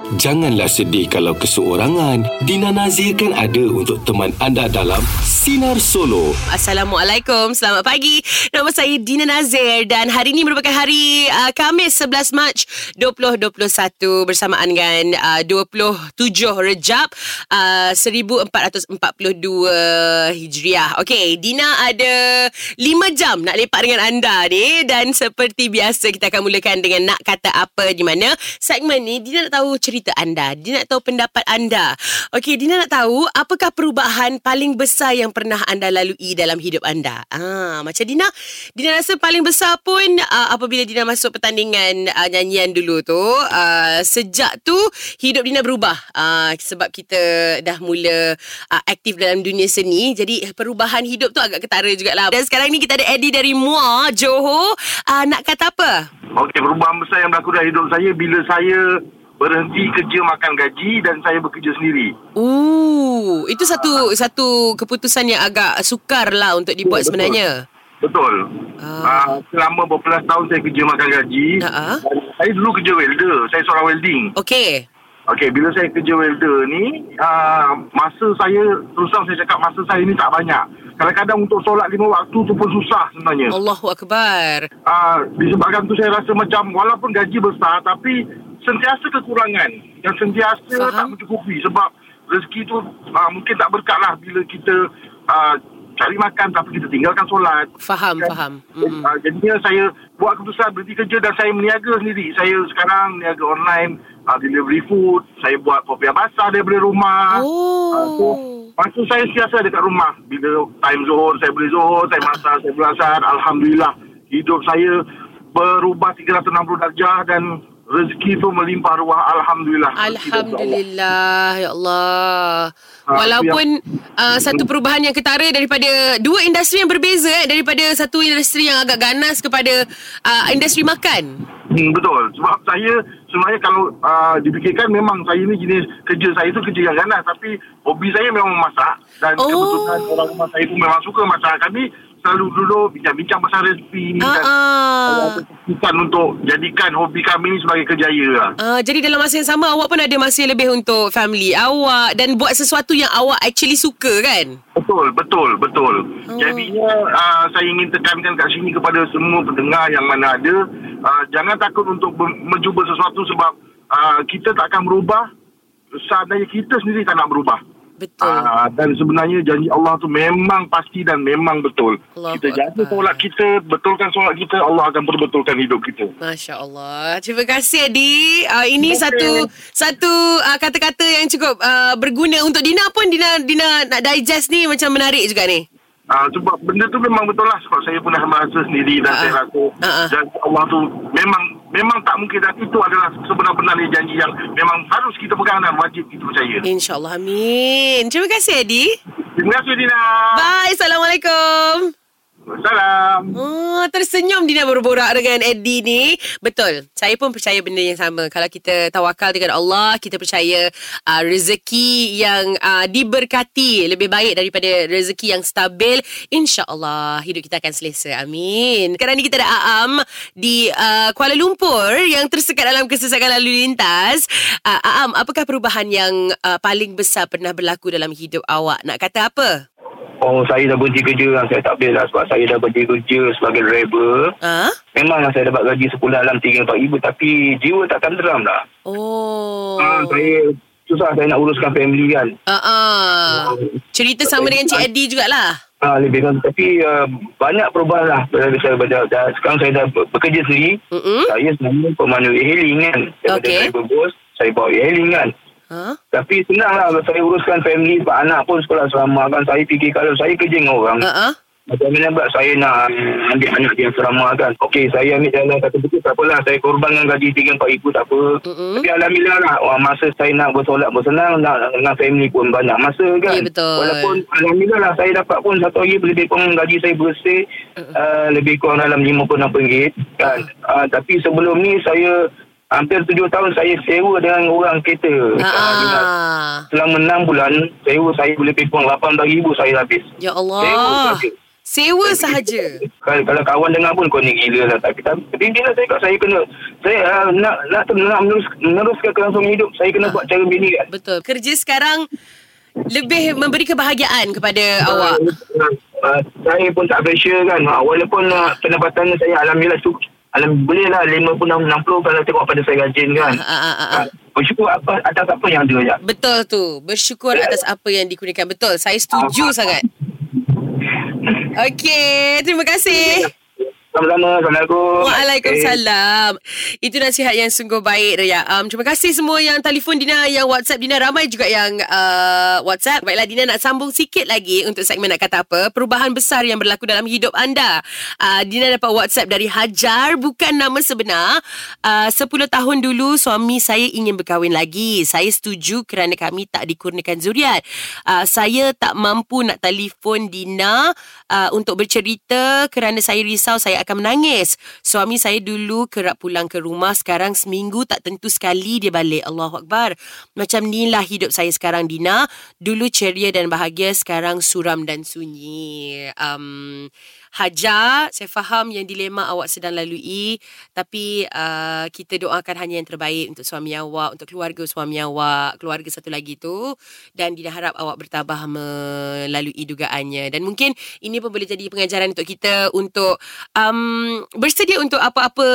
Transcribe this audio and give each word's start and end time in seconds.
Janganlah 0.00 0.64
sedih 0.64 1.04
kalau 1.12 1.36
keseorangan. 1.36 2.24
Dina 2.48 2.72
Nazir 2.72 3.12
kan 3.12 3.36
ada 3.36 3.60
untuk 3.68 4.00
teman 4.08 4.32
anda 4.40 4.64
dalam 4.64 5.04
Sinar 5.20 5.76
Solo. 5.76 6.32
Assalamualaikum, 6.48 7.52
selamat 7.52 7.84
pagi. 7.84 8.24
Nama 8.48 8.64
saya 8.72 8.96
Dina 8.96 9.28
Nazir 9.28 9.84
dan 9.84 10.08
hari 10.08 10.32
ini 10.32 10.48
merupakan 10.48 10.72
hari 10.72 11.28
uh, 11.28 11.52
Khamis 11.52 12.00
11 12.00 12.32
Mac 12.32 12.56
2021 12.96 14.24
bersamaan 14.24 14.72
dengan 14.72 15.20
uh, 15.20 15.42
27 15.44 16.16
Rejab 16.48 17.08
uh, 17.52 17.92
1442 17.92 18.96
Hijriah. 20.32 20.96
Okey, 21.04 21.36
Dina 21.36 21.88
ada 21.92 22.48
5 22.80 23.20
jam 23.20 23.36
nak 23.44 23.56
lepak 23.56 23.84
dengan 23.84 24.00
anda 24.00 24.48
ni 24.48 24.80
dan 24.88 25.12
seperti 25.12 25.68
biasa 25.68 26.08
kita 26.08 26.32
akan 26.32 26.40
mulakan 26.48 26.80
dengan 26.80 27.12
nak 27.12 27.20
kata 27.20 27.52
apa 27.52 27.92
di 27.92 28.00
mana 28.00 28.32
segmen 28.56 29.04
ni 29.04 29.20
Dina 29.20 29.44
nak 29.44 29.60
tahu 29.60 29.76
cerita 29.90 30.14
anda. 30.14 30.54
Dina 30.54 30.86
nak 30.86 30.94
tahu 30.94 31.02
pendapat 31.02 31.42
anda. 31.50 31.98
Okey, 32.30 32.54
Dina 32.54 32.78
nak 32.78 32.94
tahu 32.94 33.26
apakah 33.34 33.74
perubahan 33.74 34.38
paling 34.38 34.78
besar 34.78 35.18
yang 35.18 35.34
pernah 35.34 35.58
anda 35.66 35.90
lalui 35.90 36.38
dalam 36.38 36.62
hidup 36.62 36.86
anda. 36.86 37.26
Ah, 37.26 37.82
macam 37.82 38.06
Dina, 38.06 38.30
Dina 38.70 38.94
rasa 38.94 39.18
paling 39.18 39.42
besar 39.42 39.82
pun 39.82 40.06
uh, 40.22 40.54
apabila 40.54 40.86
Dina 40.86 41.02
masuk 41.02 41.34
pertandingan 41.34 42.06
uh, 42.06 42.28
nyanyian 42.30 42.70
dulu 42.70 43.02
tu, 43.02 43.18
uh, 43.50 43.98
sejak 44.06 44.62
tu 44.62 44.78
hidup 45.18 45.42
Dina 45.42 45.58
berubah. 45.66 45.98
Uh, 46.14 46.54
sebab 46.54 46.94
kita 46.94 47.18
dah 47.66 47.82
mula 47.82 48.38
uh, 48.70 48.82
aktif 48.86 49.18
dalam 49.18 49.42
dunia 49.42 49.66
seni. 49.66 50.14
Jadi 50.14 50.46
perubahan 50.54 51.02
hidup 51.02 51.34
tu 51.34 51.42
agak 51.42 51.66
ketara 51.66 51.90
jugalah. 51.98 52.30
Dan 52.30 52.46
sekarang 52.46 52.70
ni 52.70 52.78
kita 52.78 52.94
ada 52.94 53.10
Eddie 53.10 53.34
dari 53.34 53.58
Muar, 53.58 54.14
Johor. 54.14 54.78
Uh, 55.02 55.26
nak 55.26 55.42
kata 55.42 55.74
apa? 55.74 56.14
Okey, 56.30 56.62
perubahan 56.62 57.02
besar 57.02 57.26
yang 57.26 57.34
berlaku 57.34 57.50
dalam 57.50 57.66
hidup 57.74 57.86
saya 57.90 58.10
bila 58.14 58.38
saya 58.46 58.78
berhenti 59.40 59.88
kerja 59.96 60.20
makan 60.20 60.52
gaji 60.52 61.00
dan 61.00 61.16
saya 61.24 61.40
bekerja 61.40 61.72
sendiri. 61.80 62.12
Ooh, 62.36 63.48
itu 63.48 63.64
satu 63.64 64.12
satu 64.12 64.76
keputusan 64.76 65.32
yang 65.32 65.40
agak 65.40 65.80
sukar 65.80 66.28
lah 66.28 66.60
untuk 66.60 66.76
dibuat 66.76 67.00
betul. 67.00 67.16
sebenarnya. 67.16 67.64
Betul. 68.04 68.34
Uh, 68.80 69.40
selama 69.48 69.88
berbelas 69.88 70.24
tahun 70.28 70.44
saya 70.52 70.60
kerja 70.60 70.82
makan 70.84 71.08
gaji. 71.08 71.48
Dan 71.60 71.72
Saya 72.36 72.50
dulu 72.52 72.68
kerja 72.80 72.92
welder. 72.96 73.36
Saya 73.48 73.62
seorang 73.64 73.84
welding. 73.92 74.22
Okey. 74.36 74.88
Okey, 75.28 75.52
bila 75.52 75.68
saya 75.76 75.86
kerja 75.92 76.16
welder 76.16 76.64
ni, 76.66 77.06
uh, 77.20 77.76
masa 77.92 78.26
saya, 78.40 78.82
terus 78.82 79.08
terang 79.12 79.28
saya 79.28 79.38
cakap 79.44 79.58
masa 79.62 79.80
saya 79.86 80.02
ni 80.02 80.16
tak 80.16 80.32
banyak. 80.32 80.64
Kadang-kadang 80.96 81.44
untuk 81.44 81.60
solat 81.64 81.88
lima 81.92 82.12
waktu 82.12 82.38
tu 82.44 82.52
pun 82.56 82.68
susah 82.72 83.04
sebenarnya. 83.12 83.48
Allahu 83.52 83.86
akbar. 83.92 84.68
uh, 84.84 85.18
disebabkan 85.36 85.88
tu 85.88 85.96
saya 85.96 86.12
rasa 86.12 86.32
macam 86.32 86.72
walaupun 86.72 87.12
gaji 87.12 87.36
besar 87.40 87.84
tapi 87.84 88.28
sentiasa 88.62 89.06
kekurangan 89.10 89.70
dan 90.02 90.14
sentiasa 90.16 90.76
Faham. 90.76 90.92
tak 90.92 91.06
mencukupi 91.16 91.60
sebab 91.64 91.88
rezeki 92.30 92.60
tu 92.66 92.76
uh, 92.78 93.28
mungkin 93.32 93.54
tak 93.58 93.70
berkat 93.72 93.98
lah 93.98 94.14
bila 94.16 94.40
kita 94.46 94.74
uh, 95.26 95.54
cari 95.98 96.16
makan 96.16 96.48
tapi 96.56 96.80
kita 96.80 96.88
tinggalkan 96.88 97.26
solat. 97.28 97.68
Faham, 97.76 98.16
Kan? 98.24 98.30
faham. 98.32 98.52
Mm. 98.72 99.04
Uh, 99.04 99.16
jadinya 99.20 99.54
saya 99.60 99.84
buat 100.16 100.32
keputusan 100.36 100.72
berhenti 100.72 100.96
kerja 100.96 101.16
dan 101.20 101.32
saya 101.36 101.50
meniaga 101.52 101.92
sendiri. 102.00 102.32
Saya 102.40 102.56
sekarang 102.72 103.20
niaga 103.20 103.44
online, 103.44 104.00
uh, 104.24 104.38
delivery 104.40 104.80
food, 104.88 105.20
saya 105.44 105.60
buat 105.60 105.84
kopi 105.84 106.08
basah 106.08 106.48
daripada 106.48 106.80
rumah. 106.80 107.36
Ah, 107.36 108.06
so, 108.16 108.26
Oh. 108.32 108.48
Masa 108.80 108.96
saya 109.12 109.28
sentiasa 109.28 109.60
dekat 109.60 109.82
rumah. 109.84 110.16
Bila 110.24 110.64
time 110.80 111.04
zuhur, 111.04 111.36
saya 111.36 111.52
beli 111.52 111.68
zuhur, 111.68 112.08
saya 112.08 112.22
masak, 112.24 112.64
saya 112.64 112.72
beli 112.72 112.86
asar. 112.96 113.20
Alhamdulillah, 113.20 113.92
hidup 114.32 114.60
saya 114.64 115.04
berubah 115.52 116.16
360 116.16 116.48
darjah 116.80 117.18
dan 117.28 117.60
rezeki 117.90 118.38
tu 118.38 118.48
melimpah 118.54 118.94
ruah. 119.02 119.34
Alhamdulillah. 119.34 119.92
Alhamdulillah 119.98 121.50
ya 121.58 121.70
Allah. 121.74 122.70
Ah, 123.04 123.16
Walaupun 123.18 123.82
uh, 124.14 124.38
satu 124.38 124.62
perubahan 124.62 125.02
yang 125.02 125.10
ketara 125.10 125.50
daripada 125.50 126.16
dua 126.22 126.46
industri 126.46 126.78
yang 126.78 126.86
berbeza 126.86 127.26
eh, 127.42 127.50
daripada 127.50 127.82
satu 127.98 128.22
industri 128.22 128.70
yang 128.70 128.78
agak 128.86 129.02
ganas 129.02 129.42
kepada 129.42 129.82
uh, 130.22 130.44
industri 130.54 130.86
makan. 130.86 131.42
Hmm, 131.70 131.90
betul. 131.94 132.30
Sebab 132.38 132.56
saya 132.66 132.92
sebenarnya 133.30 133.60
kalau 133.62 133.94
uh, 134.02 134.38
dipikirkan 134.42 134.90
memang 134.90 135.22
saya 135.26 135.42
ni 135.42 135.54
jenis 135.58 135.86
kerja 136.06 136.34
saya 136.34 136.50
tu 136.54 136.62
kerja 136.62 136.90
yang 136.90 136.96
ganas. 136.98 137.22
Tapi 137.26 137.58
hobi 137.82 138.10
saya 138.14 138.30
memang 138.30 138.54
memasak. 138.54 138.94
Dan 139.18 139.34
Oh. 139.38 139.46
kebetulan 139.50 140.00
orang 140.14 140.28
rumah 140.34 140.48
saya 140.50 140.64
pun 140.66 140.78
memang 140.78 141.00
suka 141.02 141.22
masak. 141.26 141.54
Kami 141.62 141.82
selalu 142.20 142.46
dulu 142.52 142.78
bincang-bincang 142.92 143.40
pasal 143.40 143.60
resipi. 143.64 144.20
Ah, 144.20 144.32
dan 144.36 144.42
ah. 144.44 145.30
Bukan 145.66 145.94
untuk 146.08 146.28
jadikan 146.44 146.92
hobi 146.92 147.20
kami 147.24 147.56
ni 147.56 147.58
sebagai 147.64 147.94
kerjaya 147.96 148.26
lah. 148.36 148.48
Uh, 148.60 148.80
jadi 148.84 149.08
dalam 149.08 149.20
masa 149.20 149.40
yang 149.40 149.48
sama 149.48 149.72
awak 149.72 149.88
pun 149.88 150.00
ada 150.00 150.16
masa 150.20 150.44
lebih 150.44 150.68
untuk 150.72 151.08
family 151.10 151.56
awak 151.56 152.16
dan 152.16 152.36
buat 152.36 152.52
sesuatu 152.52 152.92
yang 152.92 153.10
awak 153.16 153.40
actually 153.40 153.76
suka 153.76 154.20
kan? 154.20 154.60
Betul, 154.76 155.12
betul, 155.16 155.56
betul. 155.56 155.94
Oh. 156.28 156.38
Jadinya 156.40 156.90
uh, 157.08 157.44
saya 157.52 157.66
ingin 157.66 157.88
tekankan 157.92 158.36
kat 158.36 158.48
sini 158.52 158.72
kepada 158.72 159.04
semua 159.10 159.40
pendengar 159.44 159.88
yang 159.88 160.04
mana 160.04 160.36
ada, 160.36 160.54
uh, 161.00 161.22
jangan 161.32 161.56
takut 161.56 161.88
untuk 161.88 162.12
ber- 162.14 162.36
mencuba 162.36 162.84
sesuatu 162.84 163.24
sebab 163.28 163.52
uh, 163.88 164.20
kita 164.28 164.52
tak 164.52 164.68
akan 164.72 164.84
berubah 164.84 165.24
seandainya 166.06 166.46
kita 166.50 166.74
sendiri 166.82 167.02
tak 167.02 167.18
nak 167.18 167.30
berubah. 167.30 167.58
Betul. 168.00 168.32
Uh, 168.32 168.64
dan 168.80 168.96
sebenarnya 168.96 169.44
janji 169.44 169.68
Allah 169.68 170.00
tu 170.00 170.08
memang 170.08 170.72
pasti 170.72 171.04
dan 171.04 171.20
memang 171.20 171.60
betul. 171.60 172.00
Allahu 172.16 172.40
kita 172.40 172.48
jaga 172.56 172.82
solat 172.88 173.16
kita, 173.20 173.60
betulkan 173.68 174.08
solat 174.16 174.40
kita, 174.40 174.56
Allah 174.56 174.88
akan 174.88 175.04
perbetulkan 175.04 175.60
hidup 175.60 175.84
kita. 175.84 176.08
Masya 176.16 176.64
Allah. 176.64 177.20
Terima 177.20 177.44
kasih 177.44 177.92
Adi. 177.92 178.48
Uh, 178.48 178.64
ini 178.72 178.96
Okey. 178.96 179.04
satu 179.04 179.30
satu 179.76 180.12
uh, 180.40 180.56
kata-kata 180.56 181.04
yang 181.04 181.28
cukup 181.28 181.60
uh, 181.60 181.92
berguna 182.00 182.40
untuk 182.40 182.64
Dina 182.64 182.88
pun 182.88 183.04
Dina 183.12 183.36
Dina 183.44 183.84
nak 183.84 184.00
digest 184.00 184.48
ni 184.48 184.64
macam 184.64 184.96
menarik 184.96 185.20
juga 185.28 185.44
ni. 185.44 185.68
Uh, 186.08 186.26
sebab 186.32 186.56
benda 186.64 186.88
tu 186.88 186.98
memang 187.04 187.28
betul 187.28 187.44
lah 187.44 187.60
sebab 187.68 187.80
saya 187.84 188.00
pun 188.00 188.16
dah 188.16 188.24
merasa 188.26 188.64
sendiri 188.66 188.98
dan 189.04 189.12
Ah, 189.12 189.20
saya 189.20 189.32
rasa 189.44 189.62
ah, 189.78 189.86
ah. 189.86 190.06
janji 190.08 190.36
Allah 190.40 190.64
tu 190.66 190.78
memang 191.12 191.42
memang 191.70 191.98
tak 192.02 192.16
mungkin 192.18 192.38
dan 192.42 192.54
itu 192.58 192.78
adalah 192.78 193.08
sebenar-benarnya 193.26 193.88
janji 193.94 194.14
yang 194.18 194.30
memang 194.54 194.78
harus 194.90 195.14
kita 195.18 195.34
pegang 195.38 195.62
dan 195.62 195.74
wajib 195.78 196.04
kita 196.10 196.22
percaya. 196.22 196.58
InsyaAllah 196.66 197.14
amin. 197.16 198.10
Terima 198.10 198.28
kasih 198.30 198.62
Adi. 198.62 198.86
Terima 199.38 199.52
kasih 199.62 199.74
Dina. 199.78 200.02
Bye. 200.36 200.74
Assalamualaikum. 200.74 201.99
Salam. 202.40 203.36
Oh, 203.36 203.84
tersenyum 203.92 204.48
Dina 204.48 204.64
berborak 204.64 205.12
dengan 205.12 205.44
Eddie 205.44 205.84
ni. 205.84 206.02
Betul. 206.40 206.88
Saya 206.96 207.14
pun 207.20 207.30
percaya 207.30 207.60
benda 207.60 207.84
yang 207.84 208.00
sama. 208.00 208.32
Kalau 208.32 208.48
kita 208.48 208.88
tawakal 208.88 209.30
dengan 209.36 209.54
Allah, 209.54 210.00
kita 210.00 210.16
percaya 210.16 210.72
uh, 211.04 211.22
rezeki 211.22 212.20
yang 212.20 212.56
uh, 212.58 212.88
diberkati 212.88 213.92
lebih 213.92 214.08
baik 214.08 214.40
daripada 214.40 214.88
rezeki 214.88 215.36
yang 215.36 215.42
stabil. 215.44 216.00
InsyaAllah 216.32 217.22
hidup 217.22 217.44
kita 217.44 217.60
akan 217.60 217.72
selesa. 217.76 218.18
Amin. 218.18 218.96
Sekarang 218.96 219.20
ni 219.20 219.24
kita 219.28 219.38
ada 219.38 219.48
Aam 219.48 219.92
di 220.34 220.72
uh, 220.72 221.14
Kuala 221.14 221.36
Lumpur 221.36 221.92
yang 222.08 222.26
tersekat 222.26 222.66
dalam 222.66 222.88
kesesakan 222.90 223.36
lalu 223.38 223.68
lintas. 223.68 224.24
Uh, 224.64 224.80
Aam, 224.80 225.14
apakah 225.14 225.46
perubahan 225.46 225.86
yang 225.86 226.32
uh, 226.42 226.58
paling 226.58 226.96
besar 226.98 227.30
pernah 227.30 227.54
berlaku 227.54 227.94
dalam 227.94 228.10
hidup 228.10 228.42
awak? 228.50 228.80
Nak 228.82 228.98
kata 228.98 229.28
apa? 229.30 229.69
Oh, 230.20 230.44
saya 230.44 230.68
dah 230.68 230.76
berhenti 230.76 231.00
kerja 231.00 231.26
lah. 231.32 231.44
Saya 231.48 231.64
tak 231.64 231.80
boleh 231.80 231.96
lah 231.96 232.04
sebab 232.12 232.24
saya 232.28 232.44
dah 232.44 232.58
berhenti 232.60 232.84
kerja 232.84 233.20
sebagai 233.40 233.62
driver. 233.64 234.36
Ha? 234.44 234.68
Memanglah 235.00 235.32
saya 235.32 235.48
dapat 235.48 235.72
gaji 235.72 235.86
sebulan 235.96 236.28
dalam 236.28 236.38
3-4 236.44 236.76
ribu 236.76 236.96
tapi 237.00 237.56
jiwa 237.64 237.88
tak 237.88 238.04
tenteram 238.04 238.44
dah. 238.44 238.62
Oh. 238.84 239.80
Ha, 239.80 240.04
saya 240.04 240.52
susah 240.84 241.08
saya 241.16 241.26
nak 241.30 241.40
uruskan 241.40 241.72
family 241.72 242.12
kan. 242.12 242.28
Uh, 242.44 242.52
uh. 242.52 243.36
Cerita 243.96 244.28
sama 244.28 244.52
dengan 244.52 244.68
Cik 244.68 244.92
Eddie 244.92 245.08
jugalah. 245.08 245.56
Ha, 245.80 245.96
lebih 245.96 246.20
kan 246.20 246.36
tapi 246.44 246.84
uh, 246.84 247.08
banyak 247.40 247.64
perubahan 247.72 248.04
lah 248.04 248.22
Bila 248.28 248.52
saya 248.60 248.76
dah, 248.76 249.00
dah, 249.08 249.32
sekarang 249.40 249.64
saya 249.64 249.72
dah 249.80 249.84
bekerja 250.12 250.44
sendiri 250.44 250.76
Mm-mm. 250.92 251.24
saya 251.24 251.56
sebenarnya 251.56 251.90
pemandu 251.96 252.36
e-hailing 252.36 252.84
kan 252.84 253.00
daripada 253.24 253.40
Okey. 253.40 253.56
driver 253.64 253.84
bos 253.88 254.12
saya 254.36 254.52
bawa 254.52 254.68
e-hailing 254.76 255.08
kan 255.08 255.32
Ha? 255.70 255.94
tapi 256.10 256.42
senang 256.50 256.74
lah 256.74 256.90
saya 257.06 257.22
uruskan 257.22 257.62
family 257.62 258.02
sebab 258.02 258.16
anak 258.26 258.42
pun 258.50 258.58
sekolah 258.66 258.90
selama 258.90 259.30
kan 259.30 259.46
saya 259.46 259.62
fikir 259.62 259.94
kalau 259.94 260.10
saya 260.18 260.34
kerja 260.34 260.58
dengan 260.58 260.74
orang 260.74 260.98
Uh, 261.00 261.30
uh. 261.30 261.32
Macam 261.70 261.86
mana 261.94 262.10
pula 262.10 262.26
saya 262.34 262.50
nak 262.58 262.90
ambil 263.30 263.50
anak 263.54 263.72
dia 263.78 263.86
asrama 263.94 264.34
kan. 264.34 264.50
Okey, 264.58 264.90
saya 264.90 265.14
ambil 265.14 265.30
jalan 265.30 265.62
kata 265.62 265.76
betul 265.78 266.02
tak 266.02 266.18
apalah. 266.18 266.38
Saya 266.42 266.58
korbankan 266.58 267.06
gaji 267.06 267.28
3-4 267.30 267.62
ribu 267.70 267.88
tak 267.94 268.04
apa. 268.10 268.20
Mm-mm. 268.42 268.74
Tapi 268.82 268.88
Alhamdulillah 268.90 269.38
lah. 269.38 269.54
Wah, 269.62 269.78
masa 269.78 270.10
saya 270.18 270.34
nak 270.34 270.50
bersolat 270.50 270.90
bersenang, 270.90 271.38
nak 271.38 271.70
dengan 271.70 271.94
family 271.94 272.26
pun 272.26 272.50
banyak 272.50 272.74
masa 272.74 273.06
kan. 273.22 273.38
Ya, 273.38 273.42
betul. 273.46 273.76
Walaupun 273.86 274.14
Alhamdulillah 274.34 274.80
lah 274.82 274.92
saya 274.98 275.10
dapat 275.22 275.38
pun 275.46 275.54
satu 275.62 275.78
hari 275.86 275.94
lebih 276.02 276.26
kurang 276.26 276.58
gaji 276.58 276.76
saya 276.82 276.94
bersih. 276.98 277.40
Uh, 277.78 278.26
lebih 278.34 278.58
kurang 278.58 278.82
dalam 278.82 279.06
RM50-60 279.06 279.94
kan. 280.18 280.38
Uh, 280.66 280.84
tapi 280.90 281.22
sebelum 281.22 281.54
ni 281.62 281.78
saya 281.86 282.26
hampir 282.70 283.02
7 283.02 283.18
tahun 283.28 283.50
saya 283.52 283.74
sewa 283.82 284.14
dengan 284.18 284.46
orang 284.46 284.78
kereta. 284.80 285.10
Ah, 285.38 285.50
Ah, 285.50 285.74
ah. 285.98 286.54
Selama 286.70 286.96
6 286.96 287.28
bulan, 287.28 287.52
sewa 287.82 288.10
saya 288.14 288.32
boleh 288.34 288.54
lebih 288.54 288.70
kurang 288.70 288.86
RM18,000 288.88 289.46
saya 289.54 289.72
habis. 289.76 290.04
Ya 290.16 290.30
Sewa 290.30 290.38
Allah. 290.38 290.62
saja. 291.12 291.30
Sewa 291.60 292.08
sahaja. 292.12 292.64
Kalau, 292.98 293.22
kalau 293.22 293.42
kawan 293.44 293.70
dengar 293.70 293.94
pun 293.94 294.06
kau 294.06 294.18
ni 294.18 294.34
gila 294.34 294.66
lah. 294.66 294.78
Tapi, 294.80 295.02
tapi 295.02 295.44
dia 295.50 295.62
lah 295.62 295.74
saya 295.74 295.86
kat 295.86 295.98
saya 296.00 296.16
kena, 296.16 296.40
saya 296.80 296.98
uh, 297.04 297.28
nak, 297.30 297.54
nak, 297.68 297.82
nak 297.86 298.20
menerus, 298.22 298.46
meneruskan 298.58 299.10
kelangsungan 299.14 299.54
hidup. 299.54 299.70
Saya 299.74 299.90
kena 299.90 300.10
buat 300.10 300.26
cara 300.26 300.42
bini 300.46 300.74
kan. 300.74 300.86
Betul. 300.90 301.18
Kerja 301.22 301.52
sekarang 301.54 302.10
lebih 302.74 303.34
memberi 303.34 303.66
kebahagiaan 303.66 304.30
kepada 304.30 304.62
awak. 304.88 305.22
Uh, 305.54 305.70
uh, 306.02 306.18
saya 306.42 306.70
pun 306.70 306.86
tak 306.86 307.02
pressure 307.02 307.42
kan. 307.44 307.62
Uh, 307.62 307.82
walaupun 307.82 308.26
uh, 308.26 308.50
pendapatan 308.58 309.14
saya 309.14 309.38
alhamdulillah 309.40 309.78
tu 309.80 309.94
Alam 310.30 310.62
boleh 310.62 310.86
lah 310.86 311.02
50 311.02 311.42
60 311.42 312.06
kalau 312.06 312.20
tengok 312.22 312.44
pada 312.46 312.60
saya 312.62 312.86
rajin 312.86 313.08
kan. 313.18 313.34
Ah, 313.42 313.50
ah, 313.50 313.74
ah. 313.74 313.90
Uh, 313.90 314.06
bersyukur 314.30 314.70
apa 314.70 315.02
atas 315.02 315.26
apa 315.26 315.46
yang 315.50 315.66
ada 315.66 315.78
ya. 315.82 315.96
Betul 315.98 316.46
tu. 316.46 316.78
Bersyukur 316.86 317.34
atas 317.34 317.66
apa 317.66 317.88
yang 317.90 318.06
dikurniakan. 318.06 318.46
Betul. 318.46 318.78
Saya 318.78 318.94
setuju 318.94 319.50
sangat. 319.50 319.82
Okey, 321.66 322.46
terima 322.46 322.62
kasih. 322.62 323.39
Sama-sama. 323.90 324.38
Assalamualaikum. 324.38 325.02
Waalaikumsalam. 325.02 326.32
Itu 326.78 327.02
nasihat 327.02 327.34
yang 327.34 327.50
sungguh 327.50 327.82
baik 327.82 328.22
Raya. 328.22 328.46
Um, 328.46 328.70
terima 328.70 328.86
kasih 328.86 329.10
semua 329.10 329.42
yang 329.42 329.58
telefon 329.58 329.98
Dina, 329.98 330.30
yang 330.30 330.46
WhatsApp 330.46 330.78
Dina. 330.78 331.02
Ramai 331.02 331.26
juga 331.26 331.50
yang 331.50 331.74
uh, 331.90 332.62
WhatsApp. 332.62 333.02
Baiklah 333.02 333.26
Dina 333.26 333.50
nak 333.50 333.58
sambung 333.58 333.90
sikit 333.90 334.30
lagi 334.30 334.62
untuk 334.62 334.86
segmen 334.86 335.10
nak 335.10 335.18
kata 335.18 335.42
apa. 335.42 335.74
Perubahan 335.74 336.14
besar 336.14 336.46
yang 336.46 336.62
berlaku 336.62 336.86
dalam 336.86 337.02
hidup 337.02 337.34
anda. 337.34 337.82
Uh, 338.22 338.46
Dina 338.46 338.70
dapat 338.70 338.94
WhatsApp 338.94 339.26
dari 339.26 339.50
Hajar. 339.50 340.14
Bukan 340.14 340.54
nama 340.54 340.78
sebenar. 340.78 341.42
Uh, 341.82 342.06
10 342.14 342.30
tahun 342.46 342.76
dulu 342.86 343.18
suami 343.18 343.58
saya 343.58 343.90
ingin 343.90 344.14
berkahwin 344.14 344.54
lagi. 344.54 345.02
Saya 345.02 345.26
setuju 345.34 345.82
kerana 345.82 346.14
kami 346.14 346.46
tak 346.46 346.70
dikurniakan 346.70 347.18
zuriat. 347.18 347.66
Uh, 348.06 348.22
saya 348.22 348.70
tak 348.70 348.94
mampu 348.94 349.42
nak 349.42 349.58
telefon 349.58 350.30
Dina 350.30 350.94
uh, 351.26 351.50
untuk 351.50 351.82
bercerita 351.82 352.70
kerana 352.70 353.02
saya 353.02 353.26
risau 353.26 353.58
saya 353.58 353.80
akan 353.80 353.89
menangis. 353.96 354.60
Suami 354.84 355.16
saya 355.16 355.38
dulu 355.38 355.86
kerap 355.86 356.20
pulang 356.20 356.46
ke 356.50 356.58
rumah. 356.60 356.92
Sekarang 356.92 357.32
seminggu 357.32 357.86
tak 357.88 358.04
tentu 358.04 358.28
sekali 358.28 358.82
dia 358.82 358.92
balik. 358.92 359.24
Allahu 359.24 359.64
Akbar. 359.64 359.96
Macam 360.34 360.68
inilah 360.68 361.02
hidup 361.02 361.30
saya 361.30 361.50
sekarang, 361.50 361.86
Dina. 361.88 362.28
Dulu 362.60 362.90
ceria 362.90 363.30
dan 363.30 363.48
bahagia. 363.48 363.94
Sekarang 363.94 364.44
suram 364.44 364.84
dan 364.84 365.02
sunyi. 365.06 366.10
Um, 366.18 366.88
Hajar, 367.30 368.10
saya 368.10 368.26
faham 368.26 368.74
yang 368.74 368.82
dilema 368.90 369.30
awak 369.30 369.46
sedang 369.46 369.78
lalui. 369.78 370.42
Tapi 370.74 371.30
uh, 371.30 371.86
kita 371.94 372.18
doakan 372.18 372.56
hanya 372.58 372.82
yang 372.82 372.88
terbaik 372.90 373.30
untuk 373.30 373.46
suami 373.46 373.70
awak, 373.78 374.18
untuk 374.18 374.26
keluarga 374.34 374.66
suami 374.66 374.98
awak, 374.98 375.62
keluarga 375.62 375.86
satu 375.94 376.10
lagi 376.10 376.34
tu. 376.34 376.74
Dan 377.14 377.38
Dina 377.38 377.54
harap 377.54 377.78
awak 377.78 378.02
bertabah 378.02 378.50
melalui 378.50 379.62
dugaannya. 379.62 380.34
Dan 380.34 380.42
mungkin 380.42 380.74
ini 381.06 381.22
pun 381.22 381.30
boleh 381.30 381.46
jadi 381.46 381.70
pengajaran 381.70 382.10
untuk 382.18 382.26
kita 382.26 382.74
untuk 382.74 383.22
um, 383.54 384.26
bersedia 384.34 384.82
untuk 384.82 384.98
apa-apa 384.98 385.48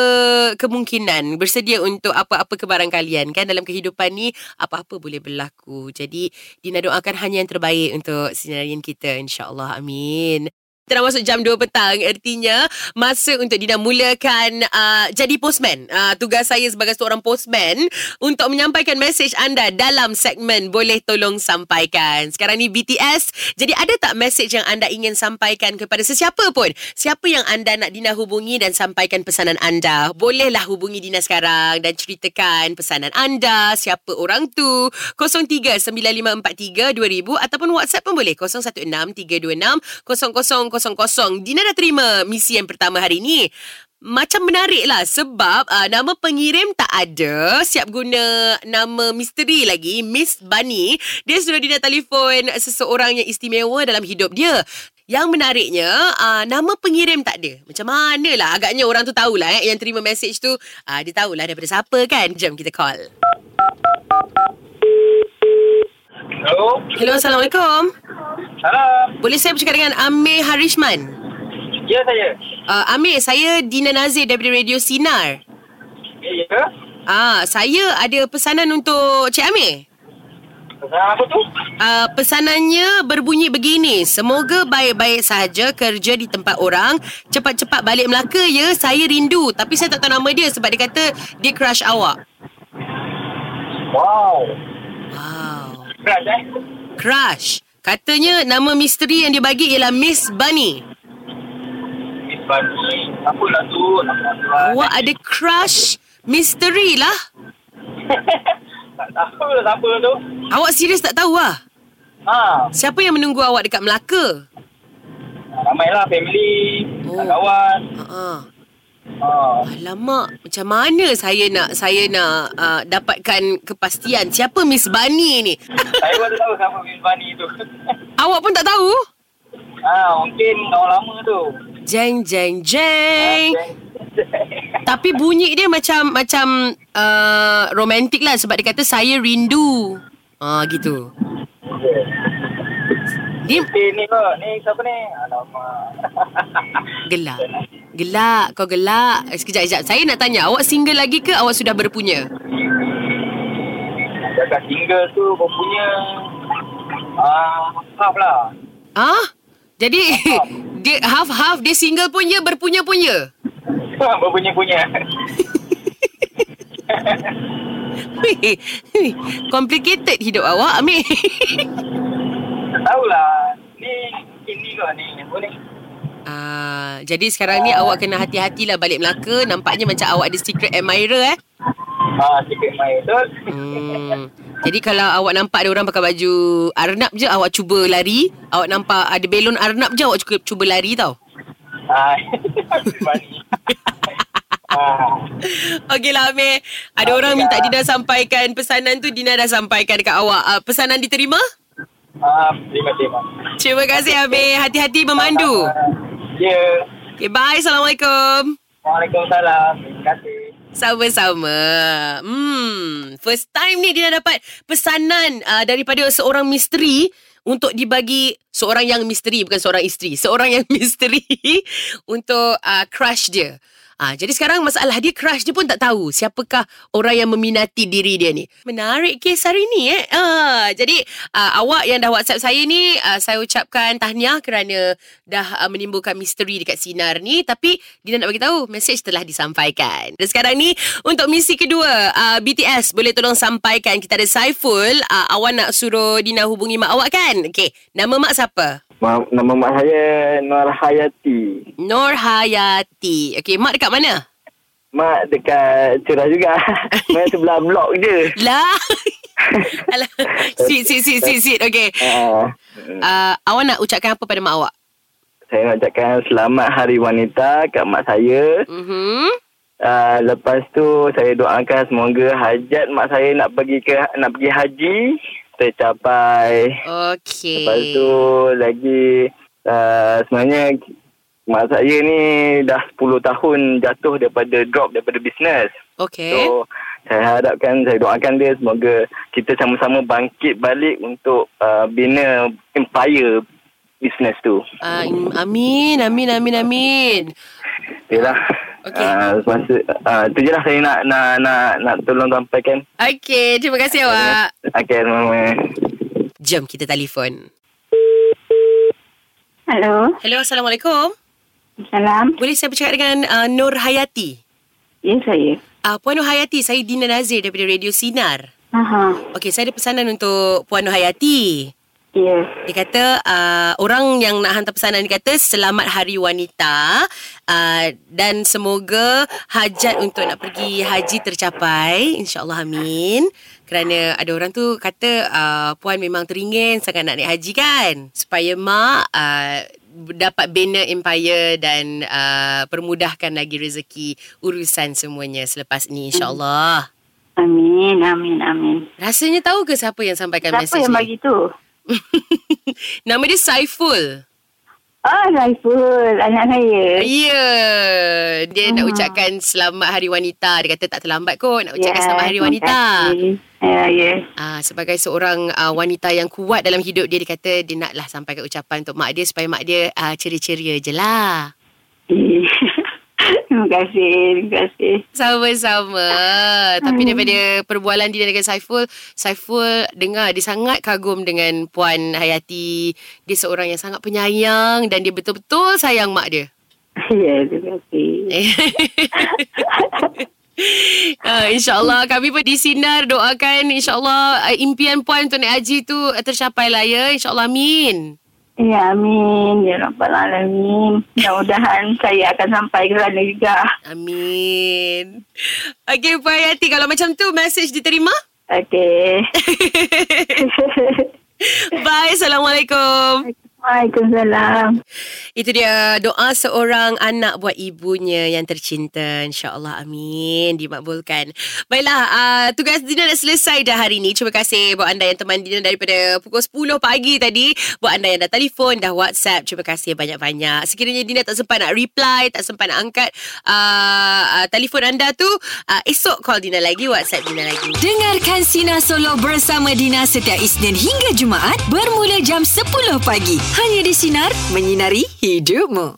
kemungkinan. 0.55 1.35
Bersedia 1.35 1.83
untuk 1.83 2.15
apa-apa 2.15 2.55
kebarangkalian. 2.55 3.35
Kan 3.35 3.51
dalam 3.51 3.67
kehidupan 3.67 4.15
ni, 4.15 4.31
apa-apa 4.63 4.95
boleh 4.95 5.19
berlaku. 5.19 5.91
Jadi 5.91 6.31
Dina 6.63 6.79
doakan 6.79 7.19
hanya 7.19 7.43
yang 7.43 7.51
terbaik 7.51 7.99
untuk 7.99 8.31
sinarian 8.31 8.79
kita. 8.79 9.19
InsyaAllah. 9.19 9.75
Amin. 9.75 10.64
Kita 10.85 11.01
masuk 11.01 11.25
jam 11.25 11.41
2 11.41 11.57
petang. 11.57 11.97
Artinya 11.97 12.69
Masa 12.93 13.41
untuk 13.41 13.57
Dina 13.57 13.73
mulakan 13.73 14.61
uh, 14.69 15.09
Jadi 15.17 15.41
postman. 15.41 15.89
Uh, 15.89 16.13
Tugas 16.21 16.45
saya 16.45 16.69
sebagai 16.69 16.93
seorang 16.93 17.25
postman 17.25 17.89
Untuk 18.21 18.53
menyampaikan 18.53 19.01
mesej 19.01 19.33
anda 19.41 19.73
Dalam 19.73 20.13
segmen 20.13 20.69
Boleh 20.69 21.01
tolong 21.01 21.41
sampaikan. 21.41 22.29
Sekarang 22.29 22.61
ni 22.61 22.69
BTS 22.69 23.57
Jadi 23.57 23.73
ada 23.73 23.97
tak 23.97 24.13
mesej 24.13 24.53
yang 24.53 24.61
anda 24.69 24.85
ingin 24.85 25.17
sampaikan 25.17 25.73
Kepada 25.73 26.05
sesiapa 26.05 26.53
pun? 26.53 26.69
Siapa 26.93 27.33
yang 27.33 27.41
anda 27.49 27.81
nak 27.81 27.89
Dina 27.89 28.13
hubungi 28.13 28.61
Dan 28.61 28.77
sampaikan 28.77 29.25
pesanan 29.25 29.57
anda? 29.65 30.13
Bolehlah 30.13 30.69
hubungi 30.69 31.01
Dina 31.01 31.17
sekarang 31.17 31.81
Dan 31.81 31.97
ceritakan 31.97 32.77
pesanan 32.77 33.09
anda. 33.17 33.73
Siapa 33.73 34.13
orang 34.13 34.53
tu? 34.53 34.93
0395432000 35.17 37.41
Ataupun 37.41 37.73
WhatsApp 37.73 38.05
pun 38.05 38.13
boleh. 38.13 38.37
016326 38.37 39.81
0000. 40.05 40.74
Dina 41.41 41.61
dah 41.65 41.75
terima 41.75 42.05
misi 42.27 42.59
yang 42.59 42.67
pertama 42.69 43.01
hari 43.01 43.19
ni. 43.19 43.47
Macam 44.05 44.45
menarik 44.45 44.85
lah 44.85 45.01
sebab 45.01 45.65
uh, 45.65 45.87
nama 45.89 46.13
pengirim 46.19 46.75
tak 46.77 46.91
ada. 46.93 47.63
Siap 47.65 47.89
guna 47.89 48.53
nama 48.61 49.09
misteri 49.15 49.65
lagi. 49.65 50.05
Miss 50.05 50.37
Bunny. 50.37 50.99
Dia 51.25 51.41
sudah 51.41 51.57
Dina 51.57 51.81
telefon 51.81 52.53
seseorang 52.59 53.17
yang 53.17 53.25
istimewa 53.25 53.81
dalam 53.81 54.05
hidup 54.05 54.35
dia. 54.35 54.61
Yang 55.09 55.37
menariknya, 55.37 55.89
uh, 56.17 56.43
nama 56.49 56.73
pengirim 56.77 57.21
tak 57.21 57.41
ada. 57.41 57.61
Macam 57.65 57.85
mana 57.89 58.31
lah. 58.37 58.49
Agaknya 58.57 58.83
orang 58.85 59.05
tu 59.05 59.13
tahulah 59.13 59.61
eh, 59.61 59.69
yang 59.73 59.77
terima 59.81 60.01
message 60.01 60.37
tu. 60.37 60.53
Uh, 60.85 60.99
dia 61.01 61.13
tahulah 61.13 61.45
daripada 61.49 61.65
siapa 61.65 62.05
kan. 62.05 62.29
Jom 62.37 62.53
kita 62.53 62.69
call. 62.69 63.09
Hello. 66.43 66.83
Hello, 66.99 67.13
Assalamualaikum. 67.15 67.95
Salam. 68.59 69.07
Boleh 69.23 69.39
saya 69.39 69.55
bercakap 69.55 69.79
dengan 69.79 69.95
Amir 69.95 70.43
Harishman? 70.43 71.15
Ya 71.87 72.03
saya. 72.03 72.35
Uh, 72.65 72.83
Amir, 72.97 73.21
saya 73.23 73.63
Dina 73.63 73.95
Nazir 73.95 74.27
daripada 74.27 74.51
Radio 74.51 74.75
Sinar. 74.81 75.45
Ya, 76.19 76.31
ya. 76.43 76.61
Ah, 77.05 77.45
saya 77.45 78.01
ada 78.01 78.25
pesanan 78.25 78.67
untuk 78.73 79.29
Cik 79.31 79.45
Amir. 79.47 79.85
Pesanan 80.81 81.07
apa 81.13 81.23
tu? 81.29 81.39
Uh, 81.77 82.07
pesanannya 82.17 83.05
berbunyi 83.05 83.47
begini. 83.53 84.03
Semoga 84.03 84.65
baik-baik 84.65 85.21
sahaja 85.23 85.71
kerja 85.71 86.13
di 86.17 86.25
tempat 86.27 86.57
orang. 86.57 86.97
Cepat-cepat 87.31 87.85
balik 87.85 88.09
Melaka 88.09 88.41
ya. 88.43 88.73
Saya 88.73 89.05
rindu. 89.05 89.53
Tapi 89.53 89.77
saya 89.77 89.93
tak 89.93 90.03
tahu 90.03 90.11
nama 90.17 90.29
dia 90.33 90.49
sebab 90.49 90.67
dia 90.73 90.89
kata 90.89 91.03
dia 91.39 91.53
crush 91.53 91.85
awak. 91.85 92.25
Wow. 93.93 94.64
Berat 96.05 96.21
eh? 96.29 96.41
Crush. 97.01 97.65
Katanya 97.81 98.45
nama 98.45 98.77
misteri 98.77 99.25
yang 99.25 99.33
dia 99.33 99.41
bagi 99.41 99.73
ialah 99.73 99.89
Miss 99.89 100.29
Bunny. 100.29 100.85
Miss 102.29 102.41
Bani. 102.45 103.13
Apa 103.25 103.45
lah 103.49 103.63
tu? 103.69 103.85
Awak 104.73 104.91
ada 105.01 105.13
crush 105.25 105.97
misteri 106.29 107.01
lah. 107.01 107.17
Tak 108.95 109.11
tahu 109.11 109.51
lah 109.51 109.63
siapa 109.67 109.89
tu. 109.99 110.13
Awak 110.55 110.71
serius 110.71 111.03
tak 111.03 111.19
tahu 111.19 111.35
lah? 111.35 111.59
Ha. 112.23 112.71
Siapa 112.71 113.03
yang 113.03 113.19
menunggu 113.19 113.43
awak 113.43 113.67
dekat 113.67 113.83
Melaka? 113.83 114.47
Ramai 115.51 115.91
lah 115.91 116.07
family. 116.07 116.87
Oh. 117.03 117.19
Kawan. 117.19 117.79
Uh-uh. 117.99 118.37
Ha. 119.15 119.63
Alamak, 119.63 120.43
macam 120.43 120.65
mana 120.67 121.15
saya 121.15 121.47
nak 121.47 121.71
saya 121.71 122.11
nak 122.11 122.51
uh, 122.59 122.81
dapatkan 122.83 123.63
kepastian 123.63 124.27
siapa 124.27 124.67
Miss 124.67 124.91
Bani 124.91 125.45
ni? 125.45 125.53
Saya 125.99 126.13
pun 126.19 126.27
tak 126.27 126.39
tahu 126.39 126.53
siapa 126.59 126.77
Miss 126.83 126.99
Bani 126.99 127.27
tu. 127.39 127.47
Awak 128.23 128.39
pun 128.43 128.51
tak 128.51 128.67
tahu? 128.67 128.89
ha, 129.85 130.17
mungkin 130.25 130.55
kawan 130.73 130.89
lama 130.89 131.13
tu. 131.21 131.41
Jeng 131.85 132.25
jeng 132.25 132.65
jeng. 132.65 133.53
Tapi 134.89 135.09
bunyi 135.13 135.53
dia 135.53 135.67
macam 135.69 136.15
macam 136.15 136.73
uh, 136.95 137.63
romantik 137.75 138.23
lah 138.23 138.35
sebab 138.39 138.57
dia 138.57 138.73
kata 138.73 138.81
saya 138.81 139.21
rindu. 139.21 139.99
Ah 140.41 140.65
gitu. 140.67 141.13
Dia 143.45 143.61
Eh, 143.61 143.89
ni 143.93 144.03
kok. 144.05 144.31
Ni 144.37 144.49
siapa 144.59 144.81
ni? 144.81 144.97
Alamak. 145.19 145.77
gelak. 147.07 147.39
Gelak, 147.93 148.45
kau 148.53 148.65
gelak. 148.65 149.29
Eh, 149.29 149.37
Sekejap, 149.37 149.63
sekejap. 149.63 149.81
Saya 149.85 150.01
nak 150.03 150.17
tanya, 150.17 150.49
awak 150.49 150.65
single 150.65 150.97
lagi 150.97 151.21
ke 151.21 151.31
awak 151.31 151.53
sudah 151.53 151.71
berpunya? 151.71 152.25
Cakap 154.35 154.61
single 154.67 155.05
tu 155.13 155.23
kau 155.35 155.47
punya 155.47 155.87
ah 157.15 157.71
half 157.95 158.15
lah. 158.17 158.51
Ah? 158.93 159.25
Jadi 159.75 159.99
dia 160.83 160.97
half-half 161.01 161.59
dia 161.59 161.71
single 161.71 162.07
pun 162.09 162.23
ya, 162.25 162.39
berpunya 162.39 162.81
pun 162.81 162.95
ya. 162.95 163.31
Berpunya-punya. 164.21 164.79
Weh, 168.19 168.59
Complicated 169.47 170.19
hidup 170.19 170.43
awak, 170.43 170.83
Amir. 170.83 170.99
Tahulah. 174.75 174.93
Ni 174.95 175.05
ni? 175.15 175.49
Ah, 176.25 177.05
jadi 177.05 177.29
sekarang 177.29 177.61
ni 177.61 177.71
awak 177.71 178.01
kena 178.01 178.17
hati-hatilah 178.17 178.81
balik 178.81 178.97
Melaka. 178.97 179.45
Nampaknya 179.45 179.85
macam 179.85 180.07
awak 180.17 180.33
ada 180.33 180.37
secret 180.41 180.73
admirer 180.73 181.37
eh. 181.37 181.37
Ah. 182.15 182.39
Hmm. 183.51 184.31
Jadi 184.63 184.79
kalau 184.79 185.05
awak 185.21 185.35
nampak 185.35 185.65
ada 185.65 185.69
orang 185.69 185.85
pakai 185.85 186.01
baju 186.01 186.33
Arnab 186.73 187.11
je 187.13 187.27
awak 187.29 187.53
cuba 187.53 187.85
lari. 187.85 188.33
Awak 188.49 188.67
nampak 188.71 189.03
ada 189.11 189.25
belon 189.29 189.59
Arnab 189.59 189.93
je 189.93 190.03
awak 190.07 190.19
cuba, 190.23 190.41
cuba 190.41 190.63
lari 190.65 190.97
tau. 190.97 191.13
Ah. 191.87 192.17
Ah. 194.75 195.23
Okeylah 195.95 196.35
Amir. 196.35 196.59
Ada 196.99 197.15
Okey 197.15 197.15
orang 197.15 197.33
lah. 197.37 197.39
minta 197.39 197.57
Dina 197.63 197.79
sampaikan 197.87 198.51
pesanan 198.51 198.99
tu 198.99 199.07
Dina 199.13 199.39
dah 199.39 199.47
sampaikan 199.47 199.95
dekat 199.95 200.19
awak. 200.19 200.43
Uh, 200.43 200.59
pesanan 200.67 200.99
diterima? 200.99 201.39
Ah, 202.25 202.49
terima 202.73 202.89
terima. 202.97 203.19
Terima 203.61 203.85
kasih 203.85 204.13
Amir. 204.25 204.57
Hati-hati 204.57 205.05
memandu. 205.05 205.69
Ya. 206.41 206.81
Okay, 207.13 207.29
bye. 207.29 207.61
Assalamualaikum. 207.61 208.57
Waalaikumsalam. 208.81 209.73
Terima 209.85 210.01
kasih. 210.09 210.37
Sama-sama. 210.73 211.59
Hmm, 212.25 213.13
first 213.21 213.53
time 213.53 213.77
ni 213.77 213.93
dia 213.93 214.09
dapat 214.09 214.41
pesanan 214.65 215.45
uh, 215.45 215.63
daripada 215.69 216.01
seorang 216.09 216.49
misteri 216.49 217.13
untuk 217.45 217.77
dibagi 217.77 218.33
seorang 218.49 218.89
yang 218.89 219.01
misteri 219.05 219.45
bukan 219.45 219.61
seorang 219.61 219.85
isteri, 219.85 220.17
seorang 220.17 220.49
yang 220.49 220.65
misteri 220.75 221.21
untuk 222.09 222.57
uh, 222.57 222.85
crush 222.89 223.29
dia. 223.29 223.61
Ah, 223.95 224.11
jadi 224.11 224.35
sekarang 224.35 224.59
masalah 224.59 224.99
dia 224.99 225.15
crush 225.15 225.47
dia 225.47 225.55
pun 225.55 225.63
tak 225.63 225.79
tahu 225.79 226.11
siapakah 226.11 226.67
orang 226.91 227.15
yang 227.15 227.29
meminati 227.31 227.87
diri 227.87 228.19
dia 228.19 228.35
ni. 228.35 228.43
Menarik 228.67 229.23
kes 229.23 229.47
hari 229.47 229.63
ni 229.71 229.87
eh. 229.87 230.03
Ah, 230.11 230.67
jadi 230.75 230.99
ah, 231.31 231.63
awak 231.63 231.87
yang 231.87 232.03
dah 232.03 232.11
WhatsApp 232.11 232.43
saya 232.43 232.59
ni 232.67 232.99
ah, 232.99 233.23
saya 233.23 233.39
ucapkan 233.39 233.95
tahniah 233.95 234.43
kerana 234.43 234.99
dah 235.23 235.63
ah, 235.63 235.71
menimbulkan 235.71 236.11
misteri 236.19 236.59
dekat 236.59 236.75
sinar 236.75 237.23
ni 237.23 237.47
tapi 237.47 237.79
dia 238.03 238.19
nak 238.19 238.35
bagi 238.35 238.43
tahu 238.43 238.67
mesej 238.67 238.99
telah 238.99 239.23
disampaikan. 239.23 240.11
Dan 240.19 240.27
sekarang 240.27 240.59
ni 240.59 240.75
untuk 241.07 241.31
misi 241.31 241.55
kedua 241.55 242.11
ah, 242.11 242.39
BTS 242.43 242.91
boleh 242.91 243.15
tolong 243.15 243.35
sampaikan 243.35 244.03
kita 244.03 244.19
ada 244.19 244.27
Saiful 244.27 244.99
ah, 245.07 245.31
awak 245.31 245.55
nak 245.55 245.69
suruh 245.71 246.19
Dina 246.19 246.43
hubungi 246.45 246.75
mak 246.75 246.91
awak 246.91 247.15
kan? 247.15 247.47
Okey, 247.47 247.71
nama 247.95 248.19
mak 248.19 248.35
siapa? 248.35 248.84
Ma- 249.03 249.27
nama 249.29 249.53
mak 249.53 249.71
saya 249.79 250.39
Nur 250.39 250.69
Hayati. 250.71 251.41
Nur 251.75 252.13
Hayati. 252.15 253.35
Okey, 253.39 253.59
mak 253.59 253.75
dekat 253.75 253.91
mana? 253.91 254.23
Mak 254.95 255.27
dekat 255.27 255.99
Curah 256.07 256.27
juga. 256.31 256.55
Mak 257.13 257.27
sebelah 257.27 257.59
blok 257.59 257.99
je. 257.99 258.31
Lah. 258.39 258.79
Alah. 259.93 260.11
Sweet, 260.63 260.87
sweet, 260.87 261.03
sweet, 261.03 261.21
sweet, 261.21 261.41
sweet. 261.43 261.61
Okay. 261.61 261.91
Uh, 261.99 262.49
Uh, 262.75 263.33
awak 263.47 263.63
nak 263.65 263.79
ucapkan 263.79 264.19
apa 264.19 264.23
pada 264.27 264.43
mak 264.43 264.55
awak? 264.59 264.73
saya 265.49 265.61
nak 265.71 265.77
ucapkan 265.79 266.19
selamat 266.27 266.67
Hari 266.73 266.97
Wanita 266.97 267.51
kat 267.69 267.85
mak 267.85 268.03
saya. 268.09 268.65
Mm-hmm. 268.65 269.25
Uh, 269.75 270.17
lepas 270.23 270.63
tu 270.71 271.11
saya 271.15 271.35
doakan 271.35 271.83
semoga 271.91 272.27
hajat 272.35 272.87
mak 272.91 273.11
saya 273.11 273.35
nak 273.35 273.51
pergi 273.55 273.83
ke 273.83 273.95
nak 274.15 274.31
pergi 274.35 274.49
haji 274.51 274.97
tercapai. 275.57 276.75
Okay. 277.15 277.63
Lepas 277.63 277.79
tu 277.95 278.11
lagi 278.55 279.05
uh, 279.67 280.17
sebenarnya 280.27 280.79
mak 281.45 281.69
saya 281.69 281.95
ni 282.01 282.19
dah 282.65 282.81
10 282.97 283.21
tahun 283.21 283.59
jatuh 283.85 284.17
daripada 284.17 284.57
drop 284.65 284.93
daripada 284.93 285.17
bisnes. 285.21 285.71
Okay. 286.01 286.33
So 286.33 286.65
saya 287.05 287.37
harapkan 287.37 287.85
saya 287.85 288.01
doakan 288.01 288.41
dia 288.41 288.57
semoga 288.57 289.05
kita 289.31 289.53
sama-sama 289.61 290.01
bangkit 290.01 290.57
balik 290.57 290.97
untuk 291.05 291.47
uh, 291.61 291.85
bina 291.85 292.49
empire 292.73 293.45
bisnes 294.01 294.37
tu. 294.41 294.61
Uh, 294.81 295.31
amin, 295.37 296.01
amin, 296.01 296.29
amin, 296.33 296.55
amin. 296.65 297.21
Yalah. 298.09 298.37
Okey. 298.85 299.01
Uh, 299.01 299.33
semasa 299.41 299.73
uh, 300.05 300.25
tu 300.29 300.45
je 300.45 300.51
lah 300.53 300.61
saya 300.61 300.77
nak 300.77 300.97
nak 301.09 301.27
nak 301.41 301.69
nak 301.81 301.95
tolong 302.05 302.29
sampaikan. 302.29 302.85
Okay, 303.01 303.57
terima 303.57 303.81
kasih 303.81 304.05
awak. 304.05 304.53
Okey, 304.61 305.01
mama. 305.09 305.57
Jom 306.37 306.69
kita 306.69 306.85
telefon. 306.85 307.49
Hello. 309.65 310.13
Hello, 310.21 310.37
Assalamualaikum. 310.37 311.17
Salam. 311.89 312.37
Boleh 312.37 312.53
saya 312.53 312.69
bercakap 312.69 312.93
dengan 312.93 313.25
uh, 313.25 313.49
Nur 313.49 313.73
Hayati? 313.73 314.37
Ya, 315.01 315.17
saya. 315.25 315.57
Uh, 315.81 315.97
Puan 315.97 316.21
Nur 316.21 316.29
Hayati, 316.29 316.61
saya 316.61 316.77
Dina 316.85 317.09
Nazir 317.09 317.41
daripada 317.41 317.65
Radio 317.65 317.89
Sinar. 317.89 318.53
Aha. 318.69 319.17
Okey, 319.33 319.49
saya 319.49 319.65
ada 319.65 319.73
pesanan 319.73 320.05
untuk 320.05 320.69
Puan 320.69 320.85
Nur 320.85 320.93
Hayati. 320.93 321.73
Ya. 322.15 322.47
Dia 322.63 322.75
kata 322.79 323.03
uh, 323.27 323.73
orang 323.75 324.23
yang 324.23 324.39
nak 324.39 324.55
hantar 324.55 324.71
pesanan 324.71 325.03
dia 325.03 325.19
kata 325.19 325.35
selamat 325.35 325.83
hari 325.91 326.15
wanita 326.15 327.03
uh, 327.43 327.85
dan 328.07 328.47
semoga 328.47 329.27
hajat 329.51 329.99
untuk 329.99 330.23
nak 330.23 330.39
pergi 330.39 330.79
haji 330.79 331.19
tercapai 331.19 332.15
insyaallah 332.15 332.63
amin 332.63 333.27
kerana 333.67 334.15
ada 334.15 334.31
orang 334.31 334.55
tu 334.55 334.79
kata 334.79 335.27
uh, 335.27 335.71
puan 335.75 335.99
memang 335.99 336.23
teringin 336.23 336.79
sangat 336.79 337.03
nak 337.03 337.19
naik 337.19 337.35
haji 337.35 337.51
kan 337.51 338.07
supaya 338.15 338.55
mak 338.55 339.11
uh, 339.11 339.67
dapat 340.15 340.55
bina 340.55 340.87
empire 340.87 341.59
dan 341.59 342.07
uh, 342.07 342.63
permudahkan 342.71 343.35
lagi 343.35 343.59
rezeki 343.59 344.15
urusan 344.39 344.95
semuanya 344.95 345.43
selepas 345.43 345.91
ni 345.91 346.15
insyaallah 346.15 346.95
Amin, 347.35 347.99
amin, 347.99 348.39
amin. 348.39 348.87
rasanya 348.95 349.43
tahu 349.43 349.67
ke 349.67 349.75
siapa 349.75 349.99
yang 350.07 350.15
sampaikan 350.15 350.55
Siapa 350.55 350.63
mesej 350.63 350.79
yang 350.87 350.95
ni 350.95 350.99
bagi 351.03 351.17
tu? 351.19 351.64
nama 353.07 353.23
dia 353.25 353.37
Saiful 353.37 354.25
Ah, 355.05 355.29
Raiful, 355.29 356.17
anak 356.17 356.49
saya. 356.49 356.97
Ya, 357.05 357.45
dia 358.49 358.73
nak 358.73 358.89
Ah. 358.89 358.89
ucapkan 358.89 359.37
selamat 359.37 359.85
Hari 359.93 360.09
Wanita. 360.09 360.65
Dia 360.65 360.73
kata 360.73 360.97
tak 360.97 361.05
terlambat 361.05 361.37
kot 361.37 361.61
nak 361.61 361.77
ucapkan 361.77 362.01
Ya, 362.01 362.05
selamat 362.09 362.25
Hari 362.25 362.39
terima 362.41 362.47
Wanita. 362.49 362.79
Ya, 363.61 363.83
ya. 363.85 364.11
Ah, 364.33 364.59
sebagai 364.65 364.97
seorang 364.97 365.53
uh, 365.53 365.77
wanita 365.77 366.09
yang 366.09 366.25
kuat 366.25 366.65
dalam 366.65 366.81
hidup 366.81 367.05
dia, 367.05 367.21
dia 367.21 367.29
kata 367.37 367.61
dia 367.61 367.77
naklah 367.77 368.09
sampaikan 368.09 368.49
ucapan 368.49 368.81
untuk 368.81 368.97
mak 368.97 369.13
dia 369.13 369.29
supaya 369.29 369.45
mak 369.45 369.61
dia 369.61 369.93
uh, 369.93 370.17
ceria-ceria 370.17 370.81
je 370.81 370.89
lah. 370.89 371.53
Eh, 372.09 372.41
terima 373.55 373.67
kasih, 373.71 374.11
terima 374.35 374.51
kasih. 374.67 374.95
Sama-sama. 375.15 376.09
Tapi 376.83 376.99
Hmm. 376.99 377.07
daripada 377.07 377.37
perbualan 377.63 378.11
dia 378.11 378.27
dengan 378.27 378.43
Saiful, 378.43 378.83
Saiful 379.15 379.87
dengar 379.95 380.35
dia 380.35 380.43
sangat 380.43 380.83
kagum 380.83 381.23
dengan 381.23 381.63
Puan 381.71 382.11
Hayati. 382.11 382.91
Dia 383.23 383.37
seorang 383.39 383.71
yang 383.71 383.79
sangat 383.79 384.03
penyayang 384.03 384.91
dan 384.91 384.99
dia 384.99 385.15
betul-betul 385.15 385.79
sayang 385.79 386.11
mak 386.11 386.27
dia. 386.27 386.45
Ya, 387.11 387.43
terima 387.47 387.79
kasih. 387.79 388.11
Uh, 391.19 391.47
InsyaAllah 391.55 392.07
kami 392.07 392.31
pun 392.31 392.43
di 392.43 392.55
Sinar 392.55 393.03
doakan 393.03 393.67
InsyaAllah 393.67 394.47
uh, 394.47 394.55
impian 394.55 395.03
puan 395.03 395.27
untuk 395.27 395.43
naik 395.43 395.59
haji 395.59 395.83
tu 395.83 395.99
tercapai 396.23 396.71
lah 396.71 396.87
ya 396.87 397.11
InsyaAllah 397.11 397.51
amin 397.51 398.15
Ya, 398.55 398.95
amin. 398.95 399.67
Ya, 399.67 399.83
Rabbal 399.83 400.15
Alamin. 400.15 401.03
Mudah-mudahan 401.19 401.91
saya 402.03 402.31
akan 402.31 402.49
sampai 402.55 402.87
ke 402.87 402.95
sana 402.95 403.21
juga. 403.21 403.55
Amin 403.91 405.27
Okay 405.83 406.15
Puan 406.23 406.39
Hayati 406.39 406.71
Kalau 406.71 406.87
macam 406.87 407.11
tu 407.19 407.27
Message 407.35 407.75
diterima 407.75 408.15
Okey. 408.45 409.25
Bye 411.85 412.13
Assalamualaikum 412.15 413.35
Waalaikumsalam. 413.65 414.85
Itu 415.33 415.49
dia 415.49 415.97
doa 415.97 416.37
seorang 416.37 417.01
anak 417.01 417.41
buat 417.41 417.57
ibunya 417.57 418.29
yang 418.29 418.45
tercinta. 418.45 419.25
InsyaAllah 419.25 419.81
amin. 419.81 420.53
Dimakbulkan. 420.53 421.33
Baiklah, 421.65 422.01
uh, 422.13 422.47
tugas 422.53 422.85
Dina 422.85 423.09
dah 423.09 423.17
selesai 423.17 423.65
dah 423.65 423.73
hari 423.73 423.97
ni. 423.97 424.13
Terima 424.13 424.29
kasih 424.29 424.77
buat 424.77 424.93
anda 424.93 425.09
yang 425.09 425.17
teman 425.17 425.41
Dina 425.41 425.65
daripada 425.65 426.21
pukul 426.21 426.45
10 426.45 426.77
pagi 426.77 427.17
tadi. 427.17 427.57
Buat 427.81 427.97
anda 427.97 428.07
yang 428.13 428.21
dah 428.21 428.31
telefon, 428.31 428.77
dah 428.77 428.93
WhatsApp. 428.93 429.49
Terima 429.49 429.65
kasih 429.65 429.97
banyak-banyak. 429.97 430.69
Sekiranya 430.69 431.01
Dina 431.01 431.25
tak 431.25 431.33
sempat 431.33 431.65
nak 431.65 431.73
reply, 431.73 432.29
tak 432.29 432.45
sempat 432.45 432.69
nak 432.69 432.85
angkat 432.85 433.09
uh, 433.49 434.23
uh, 434.41 434.45
telefon 434.53 434.85
anda 434.85 435.09
tu, 435.17 435.25
uh, 435.25 435.81
esok 435.89 436.21
call 436.21 436.37
Dina 436.37 436.61
lagi, 436.61 436.85
WhatsApp 436.85 437.25
Dina 437.25 437.49
lagi. 437.49 437.73
Dengarkan 437.81 438.45
Sina 438.45 438.77
Solo 438.77 439.17
bersama 439.17 439.73
Dina 439.73 440.05
setiap 440.05 440.37
Isnin 440.37 440.77
hingga 440.77 441.17
Jumaat 441.17 441.57
bermula 441.73 442.21
jam 442.21 442.45
10 442.45 442.61
pagi. 443.01 443.54
Hanya 443.55 443.87
di 443.87 443.95
Sinar, 443.95 444.35
menyinari 444.51 445.07
hidupmu. 445.23 445.95